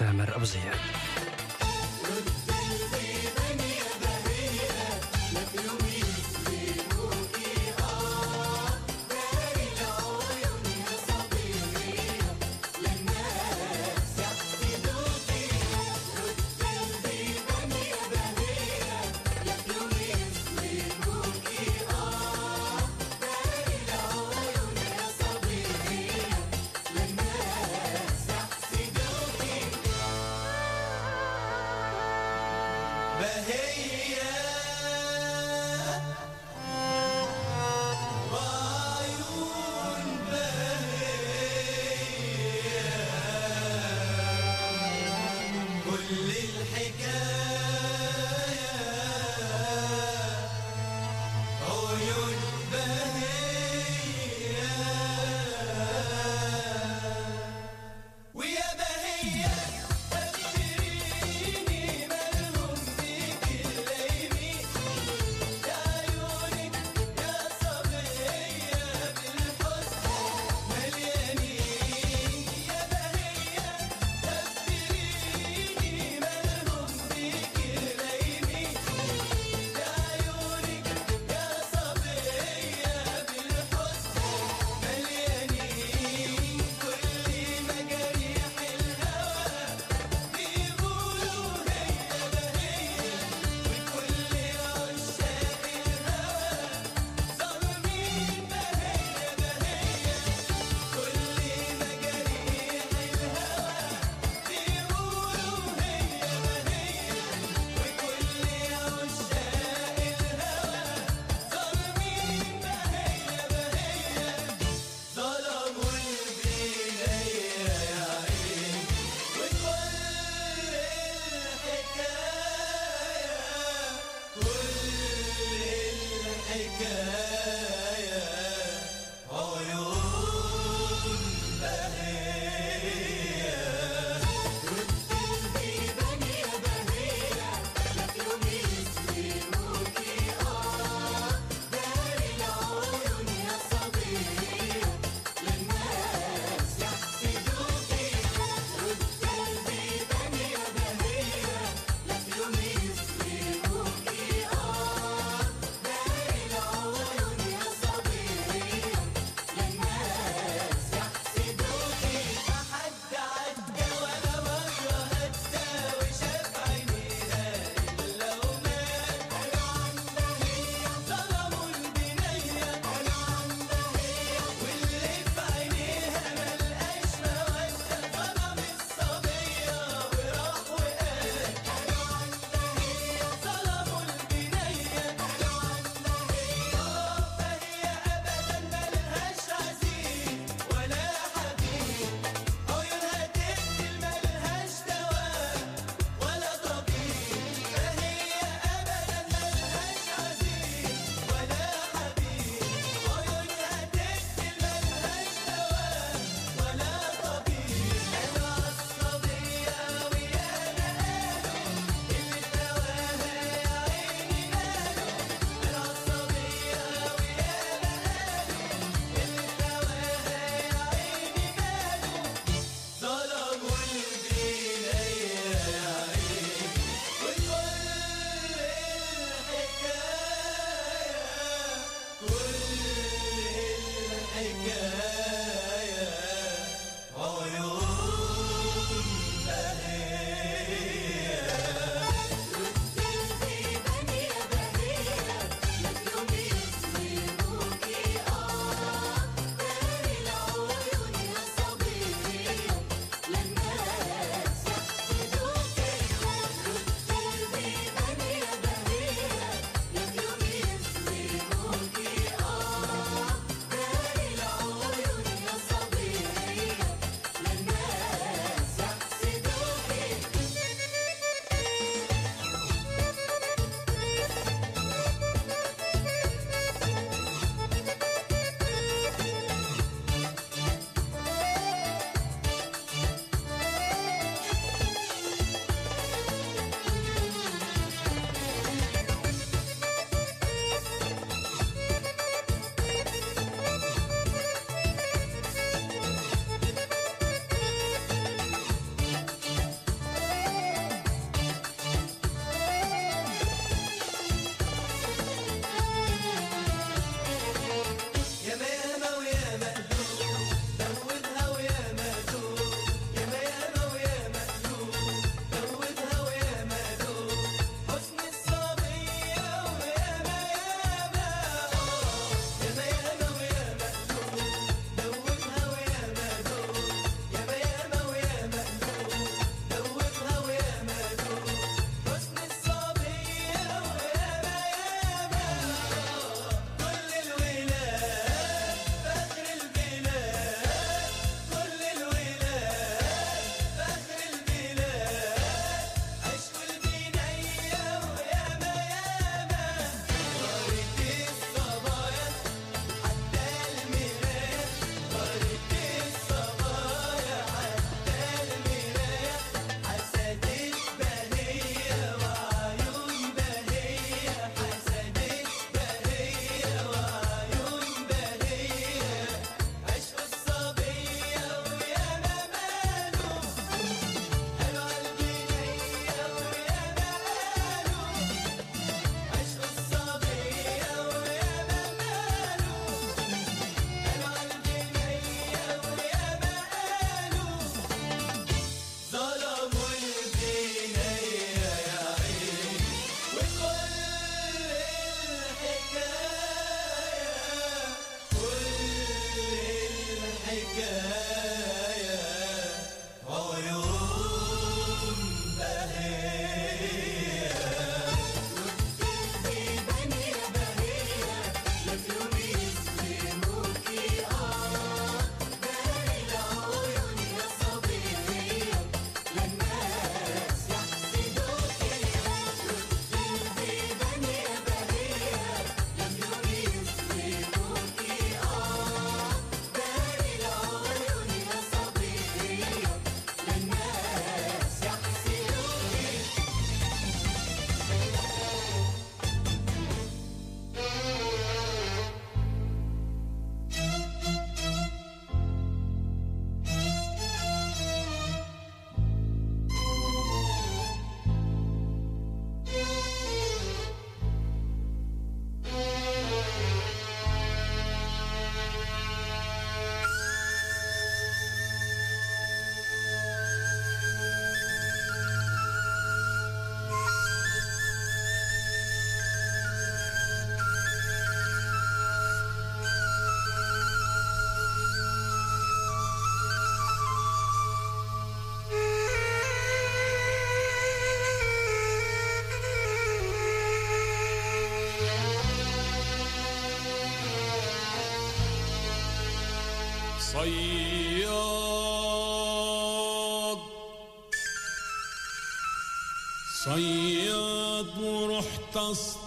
سامر 0.00 0.36
أبو 0.36 0.44
زياد. 0.44 0.80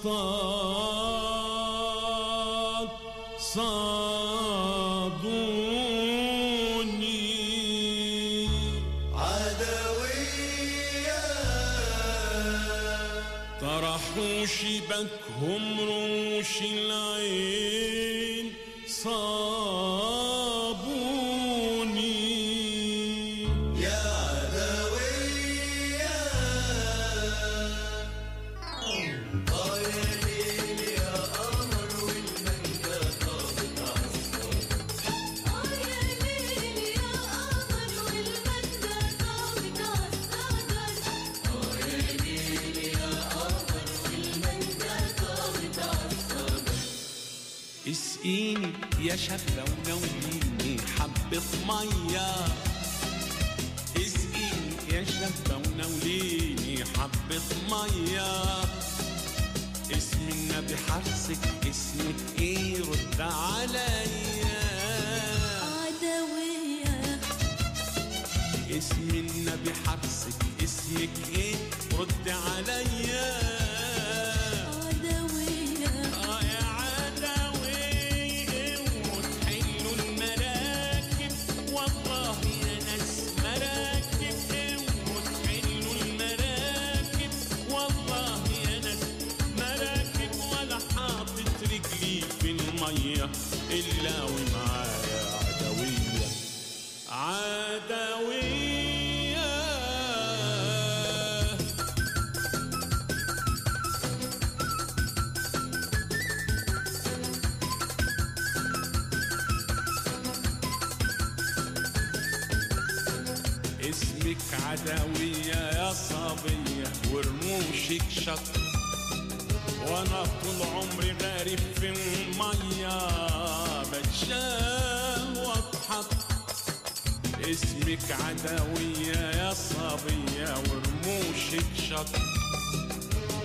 اصطاد 0.03 1.69
صادوني 3.39 3.93
عدوية 9.15 10.43
طرحوا 13.61 14.45
شبكهم 14.45 15.63
روش 15.79 16.61
العين 16.61 18.53
صابوني. 18.87 19.42
يا 49.13 49.17
شابة 49.17 49.63
ونوليني 49.63 50.81
حبة 50.99 51.41
مية. 51.67 52.45
اسقيني 53.97 54.73
يا 54.91 55.03
شابة 55.05 55.55
ونوليني 55.57 56.85
حبة 56.85 57.41
مية. 57.69 58.63
اسم 59.97 60.29
النبي 60.31 60.77
حرصك 60.77 61.67
اسمك 61.69 62.39
إيه 62.39 62.79
رد 62.79 63.21
عليا. 63.21 64.61
عدوية. 65.83 67.19
اسم 68.77 69.09
النبي 69.09 69.73
حرصك 69.85 70.39
اسمك 70.63 71.09
إيه 71.35 71.55
رد 71.99 72.29
عليا. 72.29 73.52
وأنا 120.03 120.23
طول 120.43 120.67
عمري 120.67 121.15
غارب 121.21 121.59
في 121.79 121.89
المية. 121.89 122.97
بتشاه 123.91 125.33
واضحك 125.47 126.11
اسمك 127.49 128.11
عدوية 128.11 129.17
يا 129.17 129.53
صبية 129.53 130.53
ورموشك 130.69 131.65
شط 131.89 132.07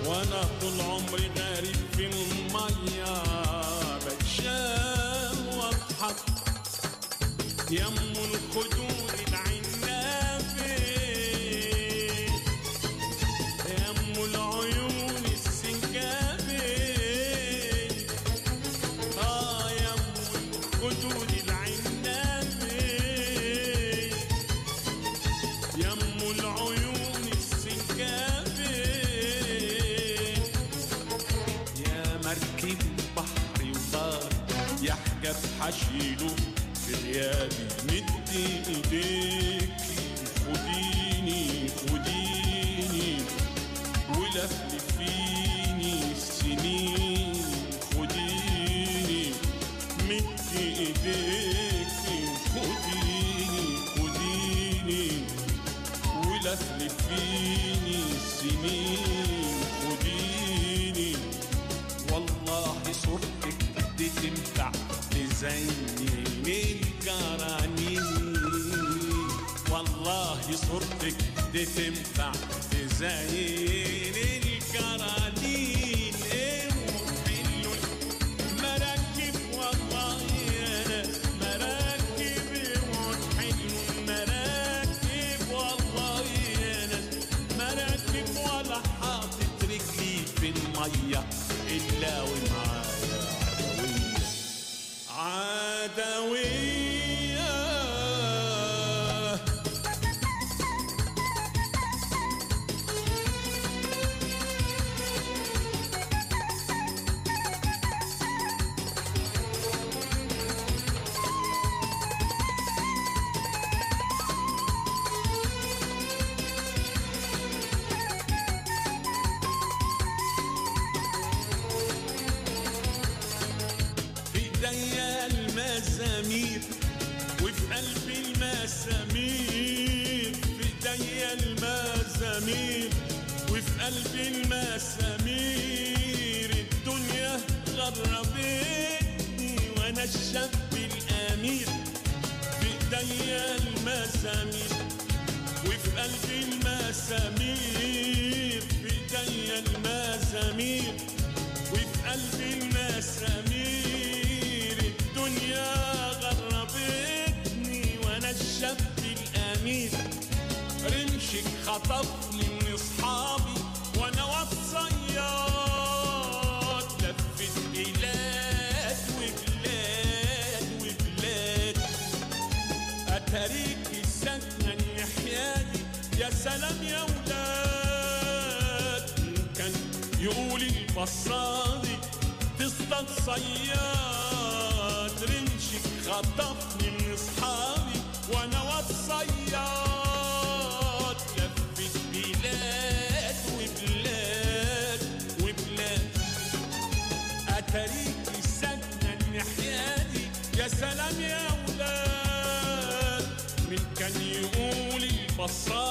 وأنا 0.05 0.41
طول 0.61 0.81
عمري 0.81 1.31
غارب 1.37 1.75
في 1.97 2.05
المية. 2.05 3.23
بتشاه 4.05 5.57
واضحك 5.57 6.15
يم 7.71 7.95
الخدود 8.17 9.08
مدي 38.89 38.97
ايديكي 38.97 39.97
خديني. 40.45 41.69
خديني 41.69 43.09
ولفلفيني 44.09 45.93
السنين 46.11 47.45
خديني. 47.93 49.25
مدي 50.03 50.65
ايديكي 50.79 52.19
خديني 52.53 53.67
خديني. 53.95 55.07
ولفلفيني 56.25 57.99
السنين 58.17 59.61
خديني. 59.81 61.13
والله 62.11 62.83
صورتك 63.03 63.59
دي 63.97 64.09
تنفع 64.09 64.71
تزين 65.11 65.88
والله 70.49 70.61
صورتك 70.67 71.15
دي 71.53 71.65
تنفع 71.65 72.31
تزين 72.71 74.15
الجرانين 74.43 76.13
إيه 76.33 76.69
حلو 77.25 77.71
مراكب 78.57 79.35
والله 79.53 80.21
يا 80.57 80.87
ناس 80.87 81.07
مراكب 81.41 82.47
وحلو 82.89 83.77
المراكب 83.97 85.51
والله 85.51 86.23
يا 86.61 86.85
ناس 86.87 87.27
مراكب 87.59 88.27
ولا 88.45 88.79
حاطط 89.01 89.63
رجلي 89.63 90.15
في 90.39 90.47
المية 90.49 91.21
إلا 91.69 92.21
ومعايا 92.21 92.78
awesome. 205.49 205.88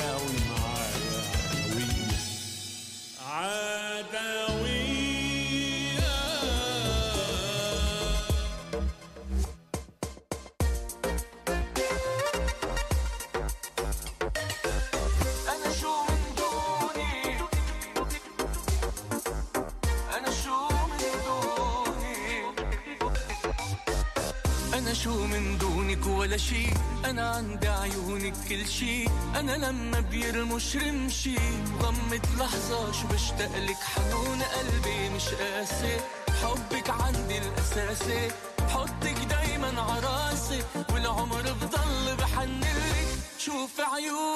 now 0.00 0.29
أنا 24.90 24.98
شو 24.98 25.26
من 25.26 25.58
دونك 25.58 26.06
ولا 26.06 26.36
شي. 26.36 26.66
أنا 27.04 27.30
عند 27.30 27.66
عيونك 27.66 28.34
كل 28.48 28.66
شي. 28.66 29.04
أنا 29.36 29.52
لما 29.52 30.00
بيرمش 30.00 30.76
رمشي 30.76 31.36
غمت 31.82 32.26
لحظة 32.38 32.92
شو 32.92 33.06
بشتقلك 33.06 33.76
حنون 33.76 34.42
قلبي 34.42 35.08
مش 35.16 35.28
قاسي. 35.28 35.96
حبك 36.42 36.90
عندي 36.90 37.38
الأساسي. 37.38 38.30
حطك 38.68 39.18
دايما 39.30 39.80
عراسي 39.80 40.62
والعمر 40.92 41.42
بضل 41.42 42.16
بحنلك 42.18 43.08
شوف 43.38 43.80
عيونك 43.80 44.29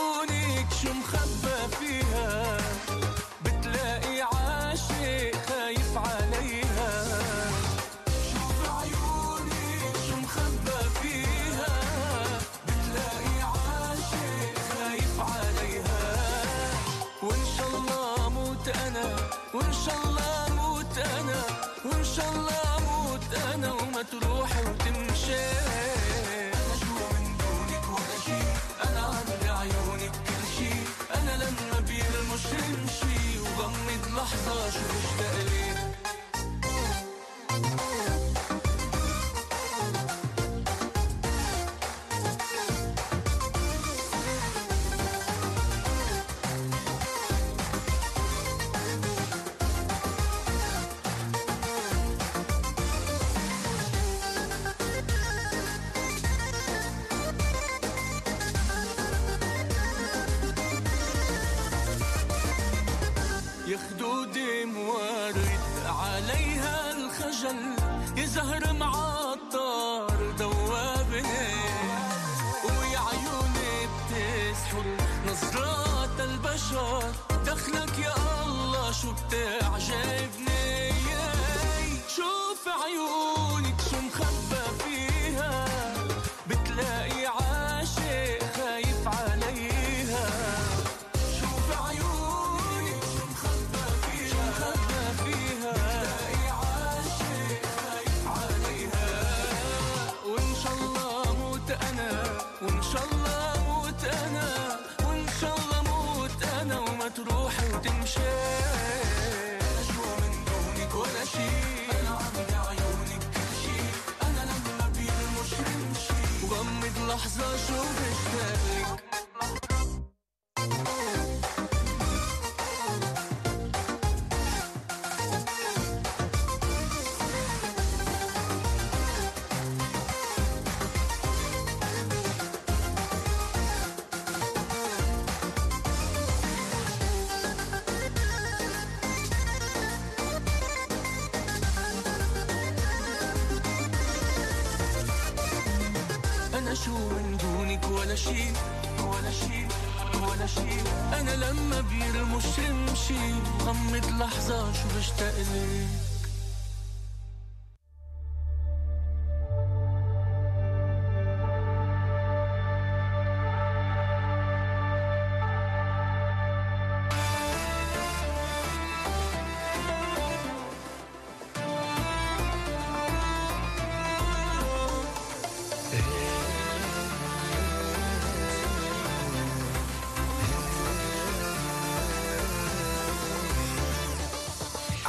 نظرات 75.35 76.20
البشر 76.20 77.03
دخلك 77.47 77.99
يا 77.99 78.14
الله 78.47 78.92
شو 78.92 79.12
بتعجبني؟ 79.12 80.54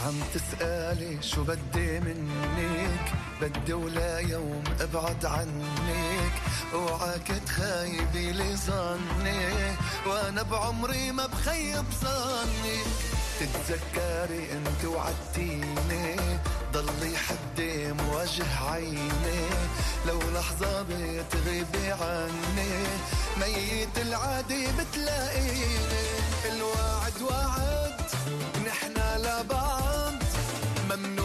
عم 0.05 0.19
تسألي 0.33 1.17
شو 1.21 1.43
بدي 1.43 1.99
منك؟ 1.99 3.13
بدي 3.41 3.73
ولا 3.73 4.19
يوم 4.19 4.63
أبعد 4.81 5.25
عنك. 5.25 6.33
اوعاك 6.73 7.27
تخايبي 7.45 8.31
لي 8.31 8.55
ظني 8.55 9.75
وأنا 10.07 10.41
بعمري 10.41 11.11
ما 11.11 11.25
بخيب 11.25 11.85
ظني. 12.01 12.79
تتذكري 13.39 14.51
أنت 14.51 14.85
وعدتيني 14.85 16.15
ضلي 16.73 17.17
حدي 17.17 17.93
مواجه 17.93 18.71
عيني. 18.71 19.45
لو 20.07 20.19
لحظة 20.19 20.81
بتغيبي 20.81 21.91
عني 21.91 22.73
ميت 23.37 23.97
العادي 23.97 24.67
بتلاقيني. 24.67 26.05
الوعد 26.45 27.21
وعد 27.21 27.74
ممنوع 30.95 31.24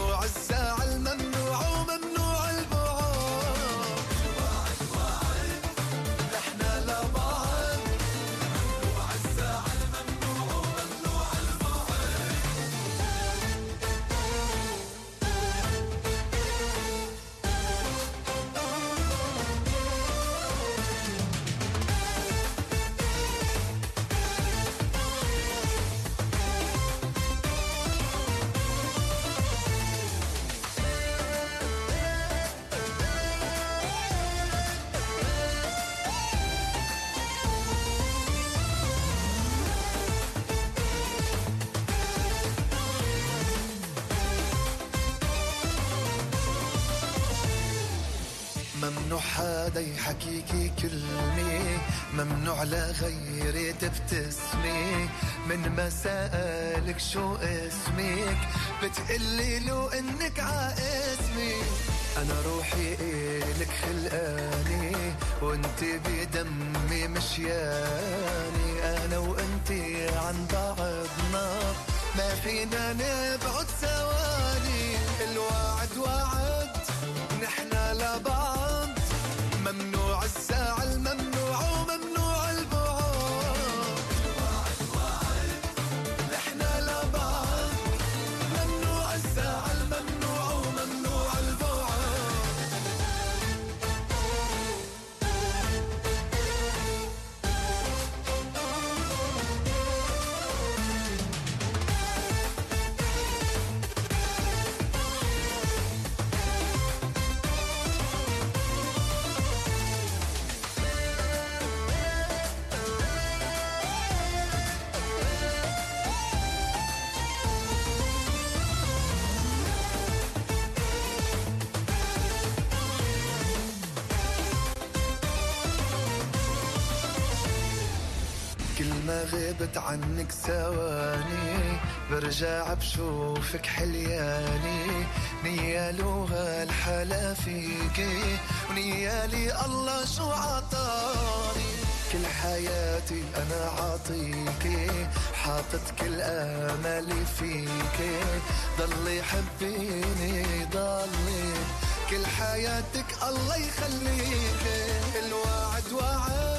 حدا 50.21 50.31
يحكيكي 50.31 50.71
كلمة 50.81 51.79
ممنوع 52.13 52.63
لغيري 52.63 53.73
تبتسمي. 53.73 55.09
من 55.49 55.75
ما 55.75 55.89
سألك 55.89 56.99
شو 56.99 57.35
اسمك؟ 57.35 58.37
بتقلي 58.83 59.59
له 59.59 59.99
إنك 59.99 60.39
عاسمي 60.39 61.53
أنا 62.17 62.41
روحي 62.45 62.93
إلك 62.99 63.69
خلقاني 63.81 64.95
وإنت 65.41 65.83
بدمي 66.05 67.07
مشياني. 67.07 68.83
أنا 68.83 69.17
وإنت 69.17 69.71
عن 70.17 70.47
بعضنا 70.53 71.61
ما 72.17 72.35
فينا 72.43 72.93
نبعد 72.93 73.65
ثواني. 73.81 74.95
الوعد 75.31 75.97
وعد 75.97 76.60
ما 129.61 129.67
غبت 129.67 129.77
عنك 129.77 130.31
ثواني 130.31 131.79
برجع 132.11 132.73
بشوفك 132.73 133.65
حلياني. 133.65 135.05
نيالو 135.43 136.25
هالحلا 136.25 137.33
فيكي 137.33 138.37
ونيالي 138.69 139.65
الله 139.65 140.05
شو 140.05 140.31
عطاني. 140.31 141.71
كل 142.11 142.25
حياتي 142.41 143.23
أنا 143.37 143.71
عاطيكي 143.77 145.07
حاطط 145.33 145.85
كل 145.99 146.21
املي 146.21 147.25
فيكي. 147.39 148.19
ضلي 148.79 149.23
حبيني 149.23 150.65
ضلي 150.73 151.53
كل 152.09 152.25
حياتك 152.25 153.05
الله 153.29 153.55
يخليكي. 153.55 154.81
الوعد 155.25 155.91
وعد 155.93 156.50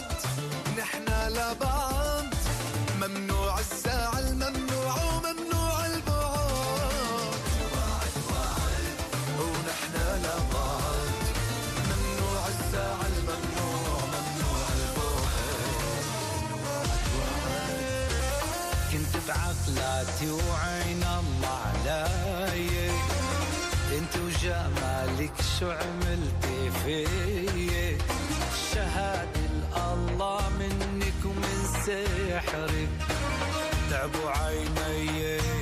بعقلاتي 20.03 20.31
وعين 20.31 21.03
الله 21.03 21.63
علي. 21.87 22.91
انت 23.99 24.17
وجمالك 24.17 25.33
شو 25.61 25.71
عملتي 25.71 26.71
في 26.85 27.07
شهادة 28.75 29.51
الله 29.77 30.43
منك 30.59 31.21
ومن 31.25 31.59
سحرك 31.87 32.89
تعبوا 33.91 34.31
عيني. 34.31 35.62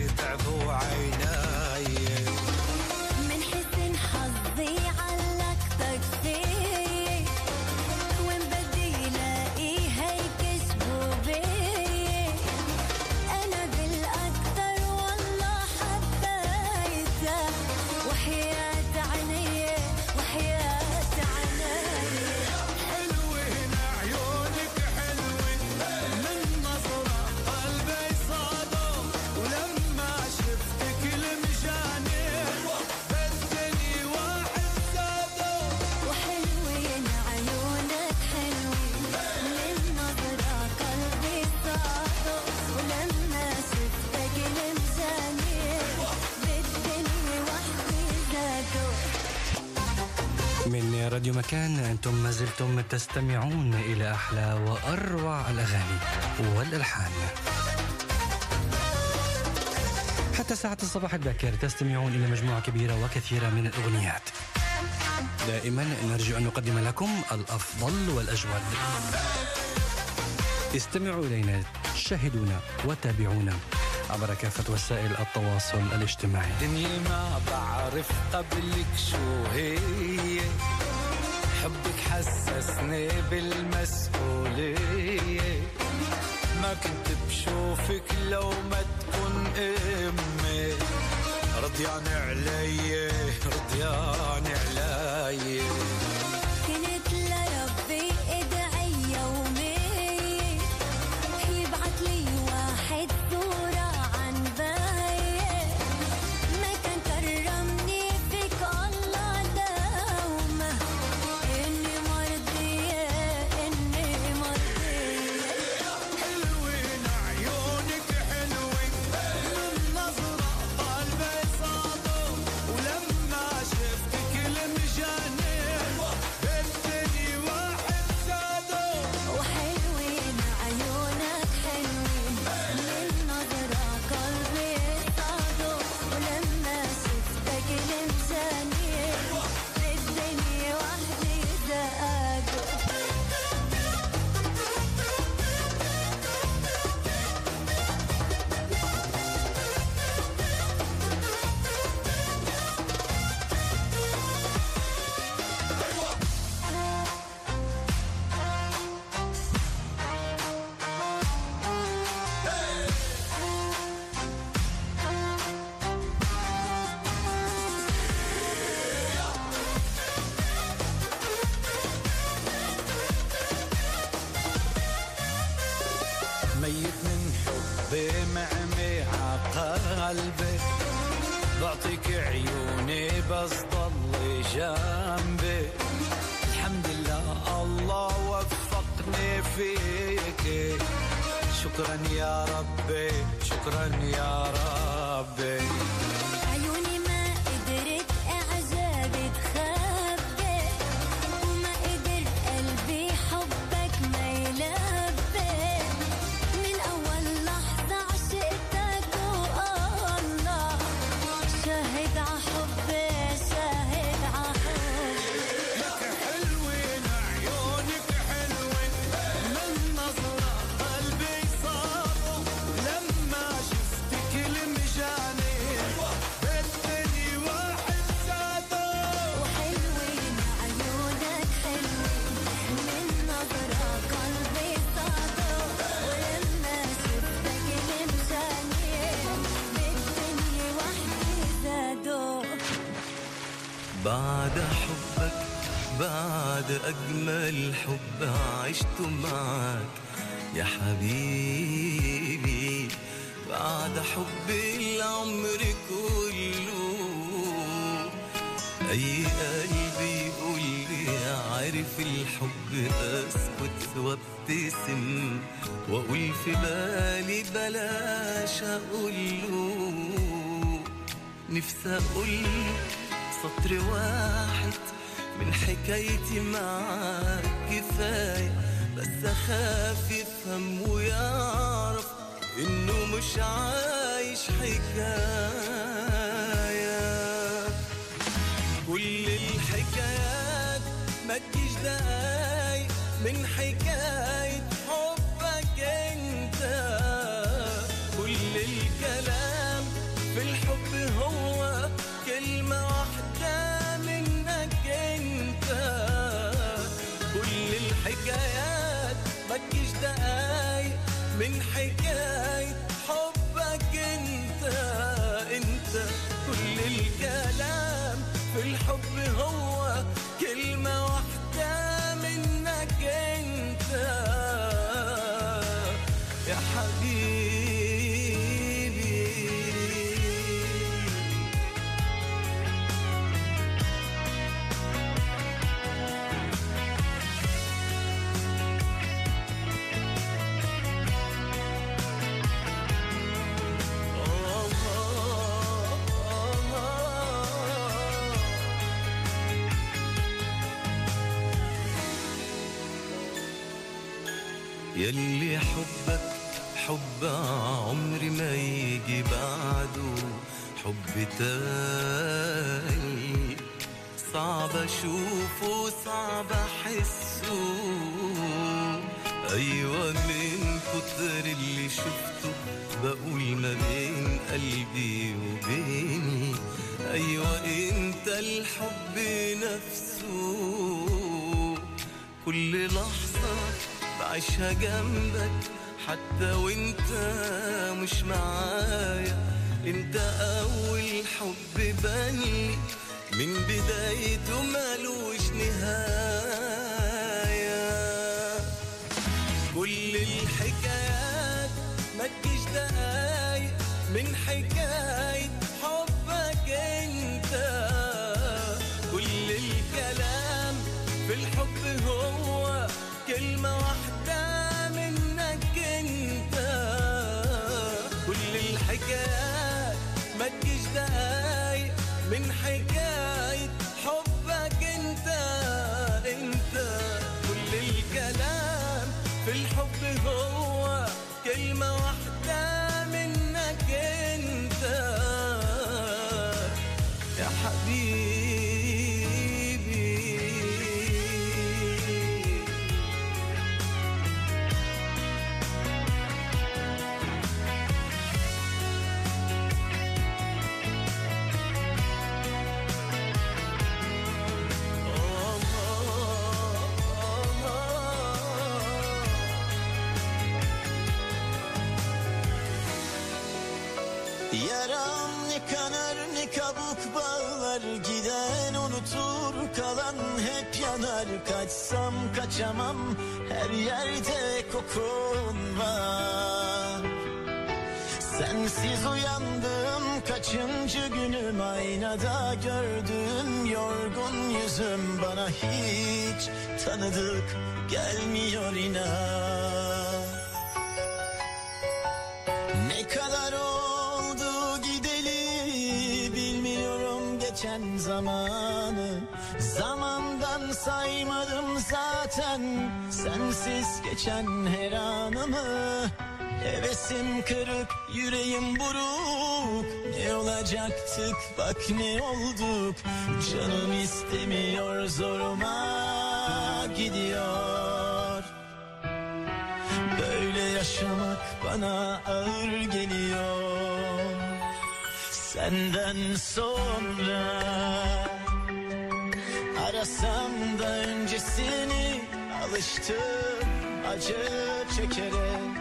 راديو 51.13 51.35
مكان 51.35 51.79
أنتم 51.79 52.15
ما 52.15 52.31
زلتم 52.31 52.81
تستمعون 52.81 53.75
إلى 53.75 54.15
أحلى 54.15 54.53
وأروع 54.67 55.51
الأغاني 55.51 55.99
والألحان. 56.57 57.11
حتى 60.39 60.57
ساعة 60.57 60.79
الصباح 60.83 61.15
الباكر 61.15 61.53
تستمعون 61.53 62.15
إلى 62.15 62.27
مجموعة 62.27 62.61
كبيرة 62.61 63.05
وكثيرة 63.05 63.51
من 63.51 63.67
الأغنيات. 63.67 64.23
دائما 65.47 65.87
نرجو 66.05 66.37
أن 66.37 66.45
نقدم 66.45 66.79
لكم 66.79 67.23
الأفضل 67.33 68.11
والأجود. 68.11 68.63
استمعوا 70.77 71.25
إلينا 71.25 71.63
شاهدونا 71.97 72.61
وتابعونا 72.85 73.55
عبر 74.11 74.35
كافة 74.35 74.73
وسائل 74.73 75.17
التواصل 75.19 75.83
الاجتماعي. 75.95 76.51
دنيا 76.61 76.99
ما 77.09 77.41
بعرف 77.51 78.09
قبلك 78.33 78.87
شو 79.11 79.45
هي. 79.55 80.41
حبك 81.63 81.99
حسسني 82.11 83.09
بالمسؤولية. 83.31 84.81
ما 86.63 86.75
كنت 86.75 87.09
بشوفك 87.29 88.09
لو 88.29 88.51
ما 88.51 88.83
تكون 89.01 89.47
أمي. 89.59 90.75
رضيان 91.63 92.07
علي 92.09 93.09
رضيان 93.47 94.47
علي. 94.47 95.61
بعطيك 181.61 182.07
عيوني 182.07 183.09
بس 183.31 183.53
ضلي 183.73 184.43
جنبي. 184.55 185.69
الحمد 186.49 186.87
لله 186.87 187.63
الله 187.63 188.13
وفقني 188.31 189.43
فيك. 189.57 190.45
شكرا 191.63 191.99
يا 192.17 192.45
ربي 192.45 193.11
شكرا 193.45 193.87
يا 194.17 194.53
ربي. 194.61 195.61
بعد 244.05 244.61
حبك 244.61 245.33
بعد 246.01 246.81
أجمل 246.85 247.75
حب 247.75 248.21
عشت 248.65 249.01
معك. 249.23 249.87
يا 250.55 250.65
حبيبي 250.65 252.29
بعد 253.51 253.99
حب 253.99 254.51
العمر 254.51 255.75
كله. 255.89 256.97
أي 258.91 259.25
قلبي 259.25 260.15
يقول 260.27 260.65
لي 260.91 261.07
عارف 261.53 261.93
الحب 261.99 262.73
أسكت 263.03 263.83
وابتسم 263.97 265.05
وأقول 265.89 266.33
في 266.45 266.53
بالي 266.53 267.41
بلاش 267.55 268.63
أقوله. 268.63 269.77
نفسي 271.51 271.89
أقول 271.89 272.29
سطر 273.43 273.73
واحد 273.93 274.73
من 275.41 275.55
حكايتي 275.55 276.41
معاك 276.41 277.45
كفاية 277.71 278.53
بس 278.97 279.25
أخاف 279.25 280.11
يفهم 280.11 280.91
ويعرف 280.91 282.07
إنه 282.59 283.05
مش 283.17 283.39
عايش 283.39 284.39
حكاية. 284.61 285.31
كل 288.89 289.25
الحكايات 289.27 290.83
ما 291.29 291.39
تجيش 291.39 291.73
دقايق 291.85 292.89
من 293.25 293.47
حكاية. 293.47 294.20
حب 361.11 361.27
تاني 361.39 362.77
صعب 364.33 364.71
أشوفه 364.77 365.91
صعب 366.05 366.47
أحسه. 366.53 367.53
أيوه 369.53 370.13
من 370.13 370.81
كتر 370.93 371.45
اللي 371.45 371.89
شفته 371.89 372.53
بقول 373.03 373.43
ما 373.43 373.73
بين 373.73 374.39
قلبي 374.53 375.35
وبيني. 375.35 376.55
أيوه 377.13 377.65
إنت 377.65 378.29
الحب 378.29 379.17
نفسه. 379.57 381.09
كل 382.45 382.87
لحظة 382.87 383.57
بعيشها 384.21 384.73
جنبك 384.73 385.61
حتى 386.07 386.53
وإنت 386.53 387.11
مش 388.03 388.23
معايا 388.23 388.90
انت 389.87 390.17
اول 390.17 391.23
حب 391.39 391.77
بني 392.03 392.71
من 393.33 393.55
بدايته 393.69 394.63
ملوش 394.63 395.45
نهاية. 395.51 397.01
كل 399.75 400.17
الحكايات 400.17 401.71
ما 402.19 402.25
تجيش 402.27 402.63
دقايق 402.75 403.73
من 404.15 404.37
حكاية 404.37 405.20
var. 475.79 477.03
Sensiz 478.21 479.07
uyandım 479.07 480.21
kaçıncı 480.29 481.07
günüm? 481.15 481.61
Aynada 481.61 482.55
gördüm 482.55 483.67
yorgun 483.67 484.51
yüzüm 484.51 485.23
Bana 485.23 485.49
hiç 485.49 486.49
tanıdık 486.85 487.57
gelmiyor 487.91 488.77
inan. 488.77 490.25
Ne 492.89 493.09
kadar 493.09 493.53
oldu 493.53 494.83
gideli 494.83 496.33
bilmiyorum 496.35 497.39
geçen 497.41 497.97
zamanı 497.97 499.21
Saymadım 500.73 501.79
zaten. 501.79 502.91
Sensiz 503.11 504.03
geçen 504.11 504.47
her 504.67 504.93
anımı 504.93 506.11
Hevesim 506.63 507.43
kırık 507.43 507.89
yüreğim 508.15 508.79
buruk. 508.79 509.87
Ne 510.19 510.35
olacaktık? 510.35 511.37
Bak 511.59 511.77
ne 511.91 512.23
olduk? 512.23 512.97
Canım 513.53 513.93
istemiyor 514.05 515.07
zoruma 515.07 516.87
gidiyor. 516.97 518.45
Böyle 520.19 520.61
yaşamak 520.61 521.39
bana 521.65 522.21
ağır 522.27 522.81
geliyor. 522.81 523.91
Senden 525.31 526.37
sonra 526.37 527.43
Arasam 530.01 530.79
da 530.79 530.97
öncesini 530.97 532.21
Alıştım 532.63 533.69
acı 534.09 534.37
çekerek 534.97 535.77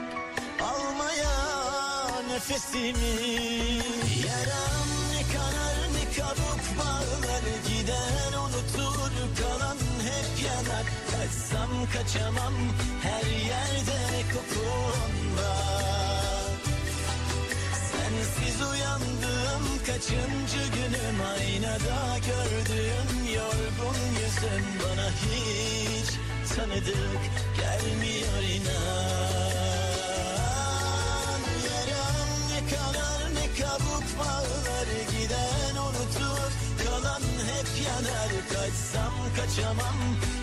Almaya 0.61 1.35
nefesimi 2.27 3.33
Yaram 4.27 4.89
ne 5.11 5.21
kanar 5.33 5.77
ne 5.93 6.17
kabuk 6.17 6.61
bağlar 6.79 7.43
Gider 7.67 8.37
unutur 8.37 9.11
kalan 9.41 9.77
hep 9.77 10.45
yanar. 10.45 10.85
Kaçsam 11.11 11.69
kaçamam 11.93 12.53
her 13.03 13.25
yerde 13.25 14.23
kokun 14.33 15.37
var 15.37 15.98
Sensiz 18.59 18.71
uyandım 18.71 19.63
kaçıncı 19.85 20.63
günüm? 20.75 21.21
Aynada 21.21 22.17
gördüğüm 22.17 23.33
yorgun 23.33 23.99
yüzüm. 24.11 24.65
Bana 24.83 25.09
hiç 25.09 26.09
tanıdık 26.55 27.23
gelmiyor 27.57 28.43
inan. 28.55 29.49
Yaram 31.65 32.29
ne 32.51 32.59
kanar 32.69 33.35
ne 33.35 33.47
kabuk 33.61 34.19
bağlar 34.19 34.87
Giden 35.11 35.75
unutur. 35.81 36.51
Kalan 36.85 37.21
hep 37.21 37.69
yanar 37.85 38.31
Kaçsam 38.53 39.13
kaçamam. 39.35 39.97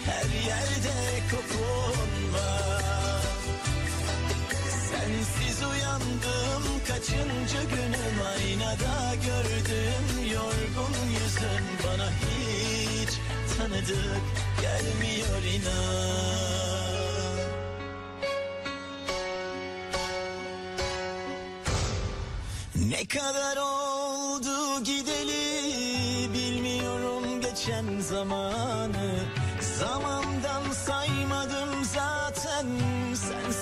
Her 0.07 0.29
yerde 0.49 0.97
kokun 1.31 2.33
var 2.33 2.96
Sensiz 5.57 5.69
uyandım 5.69 6.65
kaçıncı 6.89 7.69
günüm? 7.71 8.17
Aynada 8.27 9.15
gördüm 9.15 10.33
yorgun 10.33 10.95
yüzün 11.09 11.65
Bana 11.87 12.11
hiç 12.11 13.11
tanıdık 13.59 14.23
gelmiyor 14.63 15.43
inan. 15.55 16.47
Ne 22.91 23.07
kadar 23.07 23.57
oldu 23.57 24.85
gideli 24.85 26.35
bilmiyorum 26.35 27.41
geçen 27.41 28.01
zamanı. 28.01 29.21
Zamandan 29.79 30.73
saymadım 30.73 31.85
zaten 31.95 32.26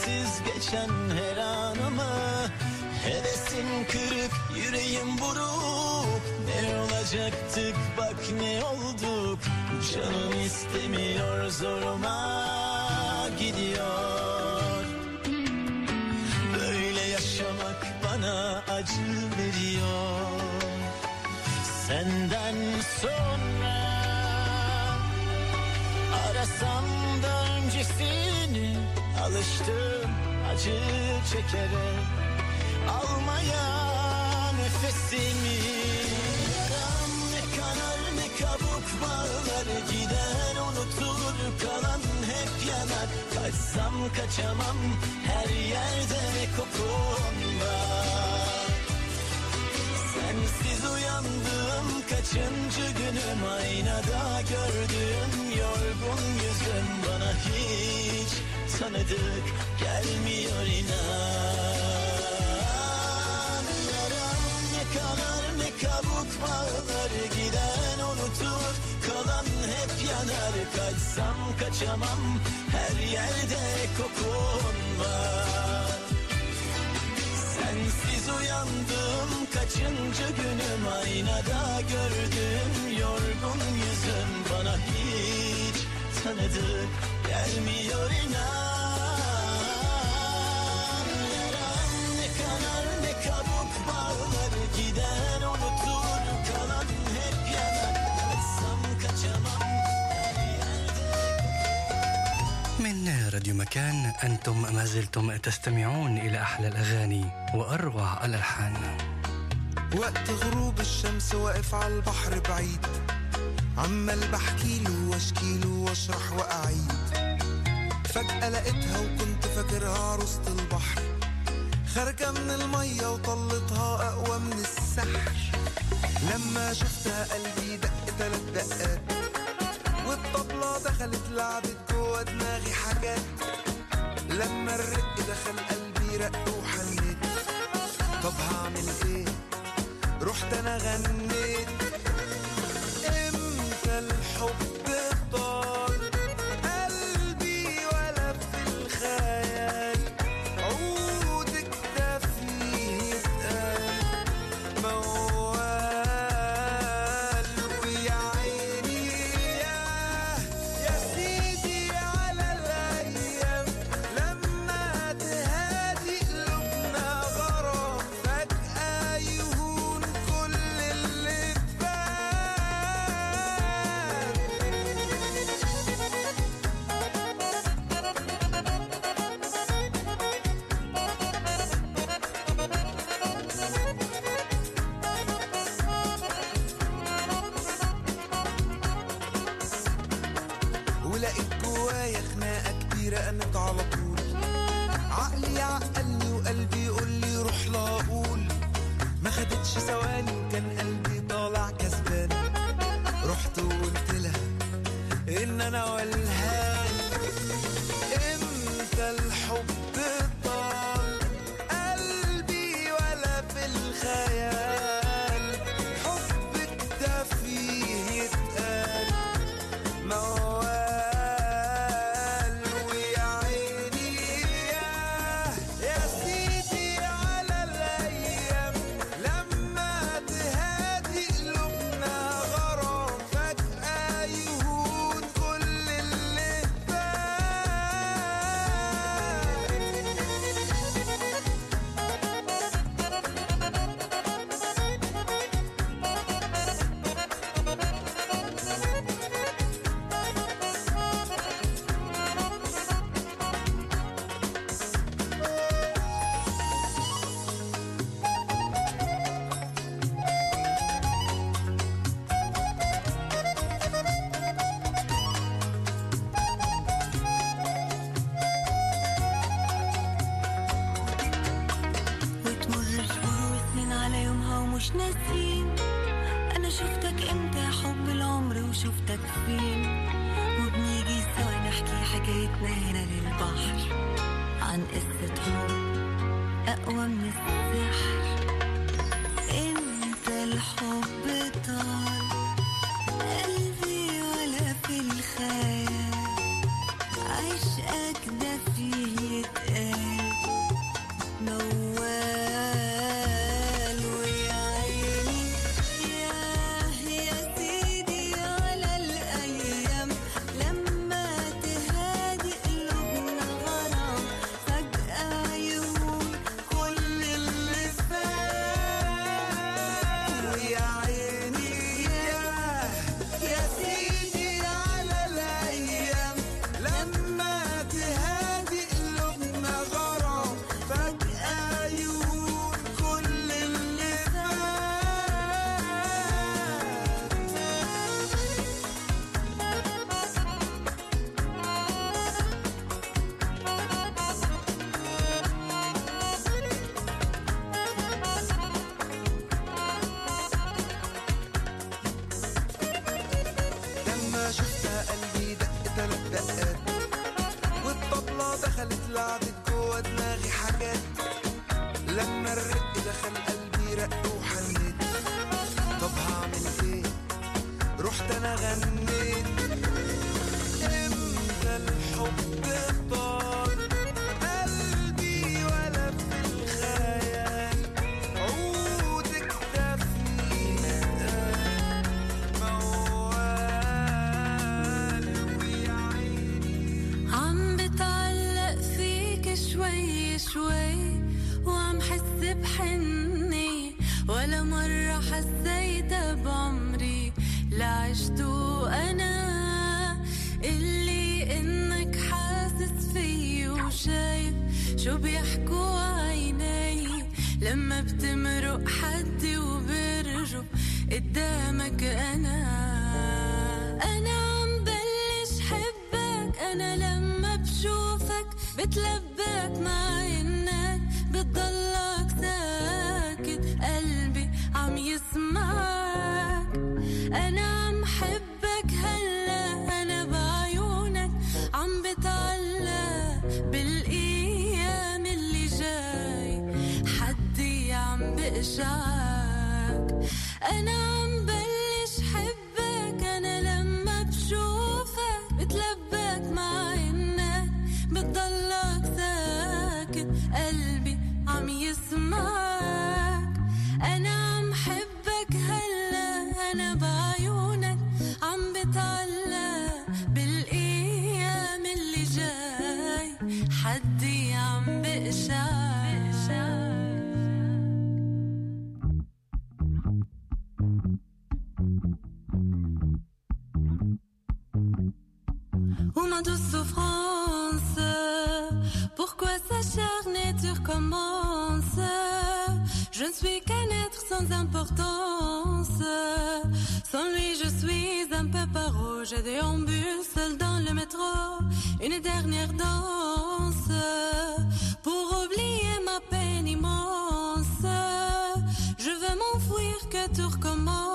sensiz 0.04 0.42
geçen 0.44 0.88
her 0.88 1.36
anımı 1.36 2.50
Hevesim 3.04 3.66
kırık 3.90 4.32
yüreğim 4.56 5.18
buruk. 5.18 6.22
Ne 6.46 6.76
olacaktık? 6.78 7.74
Bak 7.98 8.16
ne 8.40 8.64
olduk? 8.64 9.38
Canım 9.94 10.46
istemiyor 10.46 11.50
zoruma 11.50 12.50
gidiyor 13.38 14.23
Alıştım 29.24 30.10
acı 30.52 30.78
çekerek 31.30 32.04
Almaya 32.88 33.66
nefesimi. 34.52 35.56
Yaram 36.54 37.12
ne 37.32 37.56
kanar 37.56 38.00
ne 38.16 38.28
kabuk 38.40 38.86
bağlar 39.02 39.66
Gider 39.90 40.56
unutur 40.62 41.22
kalan 41.62 42.00
hep 42.00 42.68
yanar. 42.68 43.08
Kaç 43.34 43.52
Kaçsam 43.52 43.94
kaçamam 44.16 44.76
her 45.26 45.48
yerde 45.48 46.46
kokun 46.56 47.60
var 47.60 48.23
Sensiz 50.62 50.84
uyandığım 50.84 52.02
kaçıncı 52.10 52.92
günüm? 52.98 53.50
Aynada 53.60 54.40
gördüğüm 54.40 55.58
yorgun 55.58 56.24
yüzüm 56.34 56.88
Bana 57.06 57.32
hiç 57.32 58.32
tanıdık 58.78 59.44
gelmiyor 59.80 60.66
inan. 60.66 61.74
Yaram 63.92 64.40
ne 64.72 64.84
kanar 64.94 65.58
ne 65.58 65.70
kabuk 65.82 66.42
bağlar 66.42 67.10
Giden 67.34 68.04
unutur 68.04 68.74
kalan 69.06 69.46
hep 69.46 70.08
yanar. 70.10 70.54
Kaçsam 70.76 71.36
kaçamam 71.60 72.40
her 72.72 73.06
yerde 73.06 73.64
kokun 73.98 75.00
var. 75.00 75.98
Sensiz 77.54 78.28
uyandım 78.40 79.43
kaçıncı 79.74 80.32
günüm 80.36 80.88
Aynada 81.02 81.80
gördüğüm 81.80 82.98
yorgun 83.00 83.60
yüzüm 83.76 84.30
Bana 84.52 84.76
hiç 84.76 85.76
tanıdık 86.24 86.88
gelmiyor 87.28 88.10
inan 88.10 89.04
Yaram 91.34 91.90
ne 92.18 92.28
kanar 92.38 92.86
ne 93.02 93.12
kabuk 93.24 93.72
bağlar 93.88 94.52
Giden 94.76 95.42
unutur 95.48 96.22
kalan 96.48 96.86
hep 97.16 97.38
yanar 97.54 97.94
Kaçsam 98.20 98.80
kaçamam 99.02 99.64
من 102.84 103.08
راديو 103.34 103.54
مكان 103.54 104.12
أنتم 104.24 104.56
ما 104.76 104.84
زلتم 104.84 105.36
تستمعون 105.36 106.18
إلى 106.18 106.38
أحلى 106.46 106.68
الأغاني 106.68 107.24
وأروع 107.54 108.24
الألحان 108.24 108.74
وقت 109.98 110.30
غروب 110.30 110.80
الشمس 110.80 111.34
واقف 111.34 111.74
على 111.74 111.94
البحر 111.94 112.38
بعيد. 112.48 112.86
عمال 113.78 114.28
بحكيله 114.28 115.08
واشكيله 115.10 115.68
واشرح 115.68 116.32
وأعيد. 116.32 116.92
فجأة 118.04 118.48
لقيتها 118.48 118.98
وكنت 119.00 119.46
فاكرها 119.46 119.98
عروسة 119.98 120.42
البحر. 120.48 121.02
خارجة 121.94 122.32
من 122.32 122.50
المية 122.50 123.12
وطلتها 123.12 124.08
أقوى 124.08 124.38
من 124.38 124.52
السحر. 124.52 125.32
لما 126.22 126.72
شفتها 126.72 127.26
قلبي 127.34 127.76
دق 127.76 128.16
تلات 128.18 128.40
دقات. 128.54 129.00
والطبلة 130.06 130.78
دخلت 130.78 131.28
لعبت 131.30 131.76
جوا 131.90 132.22
دماغي 132.22 132.72
حاجات. 132.72 133.24
لما 134.30 134.74
الرق 134.74 135.16
دخل 135.16 135.58
قلبي 135.70 136.16
رق 136.16 136.44
وحنيت. 136.58 137.18
طب 138.22 138.32
هعمل 138.50 138.88
إيه؟ 139.04 139.33
رحت 140.24 140.54
أنا 140.54 140.76
غنيت. 140.76 141.68
إمتى 143.08 143.98
الحب 143.98 144.83
ولقيت 191.24 191.64
جوايا 191.64 192.20
خناقة 192.34 192.72
كبيرة 192.90 193.18
قامت 193.18 193.56
على 193.56 193.82
طول. 193.92 194.20
عقلي 195.10 195.62
عقلني 195.62 196.32
وقلبي 196.32 196.84
يقول 196.84 197.08
لي 197.08 197.36
روح 197.36 197.66
لا 197.72 197.78
أقول 197.88 198.40
ما 199.22 199.30
خدتش 199.30 199.68
ثواني 199.68 200.32
وكان 200.32 200.76
قلبي 200.78 201.20
طالع 201.20 201.70
كسبان. 201.70 202.28
رحت 203.26 203.58
وقلت 203.58 204.10
لها 204.14 205.42
إن 205.42 205.60
أنا 205.60 205.84
والهان 205.84 206.63
شو 405.04 405.16
بيحكوا 405.18 406.00
عيني 406.00 407.08
لما 407.62 408.00
بتمرق 408.00 408.88
حدي 408.88 409.58
وبرجو 409.58 410.62
قدامك 411.12 412.02
أنا. 412.02 412.58
أنا 414.04 414.30
عم 414.30 414.84
بلش 414.84 415.60
حبك 415.60 416.58
أنا 416.72 416.96
لما 416.96 417.56
بشوفك 417.56 418.46
بتلبك 418.78 419.78
مع 419.84 420.26
إنك 420.26 421.00
بتضلك. 421.32 422.13
Sans 487.10 487.28
lui, 487.32 487.54
je 487.62 487.68
suis 487.68 488.26
un 488.32 488.46
peu 488.46 488.66
paro. 488.72 489.24
Je 489.24 489.40
déambule 489.40 490.22
seul 490.34 490.56
dans 490.56 490.78
le 490.86 490.92
métro. 490.94 491.22
Une 492.02 492.20
dernière 492.20 492.72
danse 492.72 493.90
pour 495.02 495.44
oublier 495.44 496.00
ma 496.04 496.20
peine 496.30 496.68
immense. 496.68 497.84
Je 498.98 499.10
veux 499.10 499.36
m'enfuir 499.38 500.08
que 500.10 500.28
tout 500.34 500.48
recommence. 500.48 501.13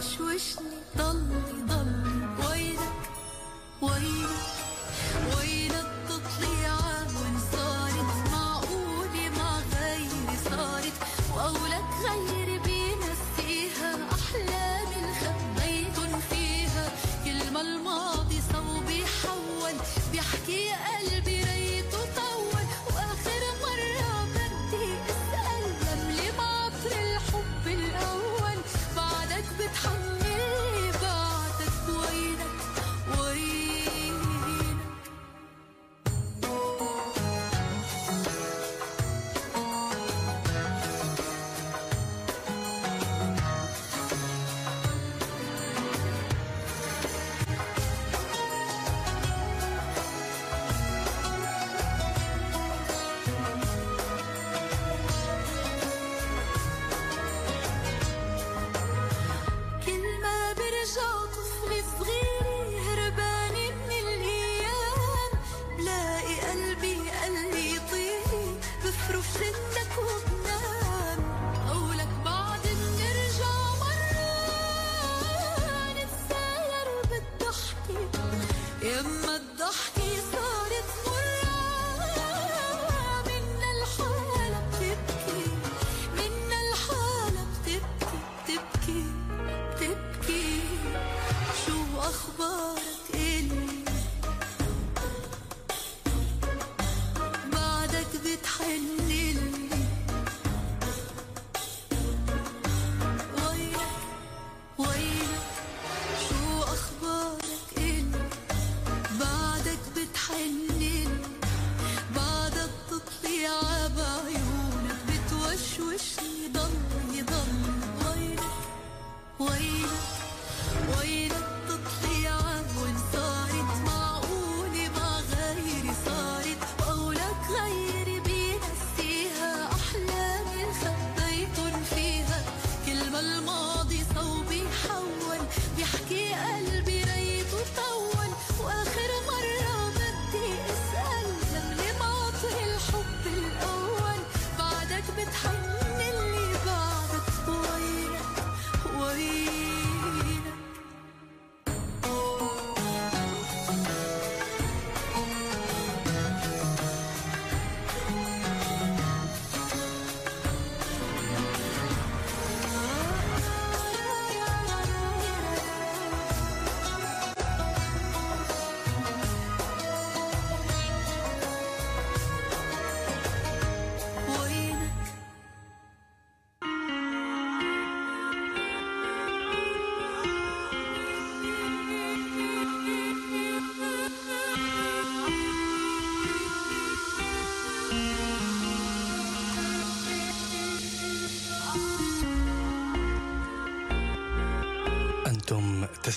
وشوشني 0.00 0.78
ضلي 0.96 1.59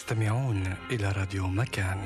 تستمعون 0.03 0.75
إلى 0.91 1.11
راديو 1.11 1.47
مكان. 1.47 2.01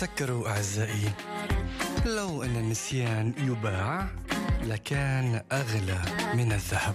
تذكروا 0.00 0.48
أعزائي 0.48 1.12
لو 2.06 2.42
أن 2.42 2.56
النسيان 2.56 3.32
يباع 3.38 4.06
لكان 4.64 5.42
أغلى 5.52 6.02
من 6.34 6.52
الذهب. 6.52 6.94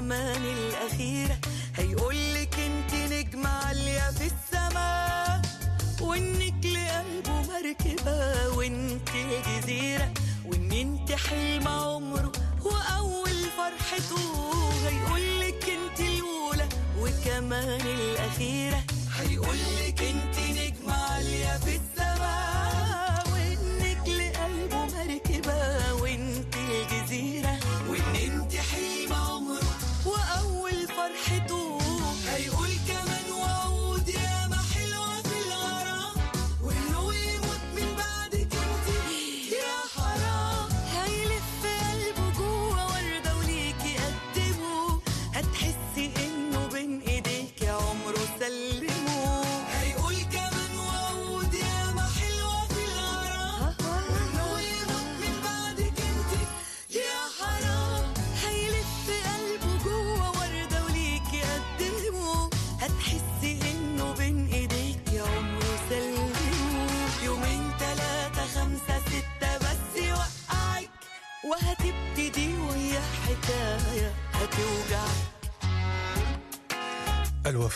وكمان 0.00 0.42
الأخيرة 0.44 1.36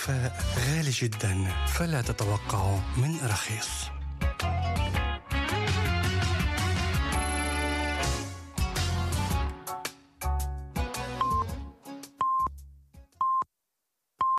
الوفاء 0.08 0.44
غالي 0.58 0.90
جدا 0.90 1.52
فلا 1.66 2.02
تتوقعوا 2.02 2.78
من 2.96 3.16
رخيص. 3.24 3.83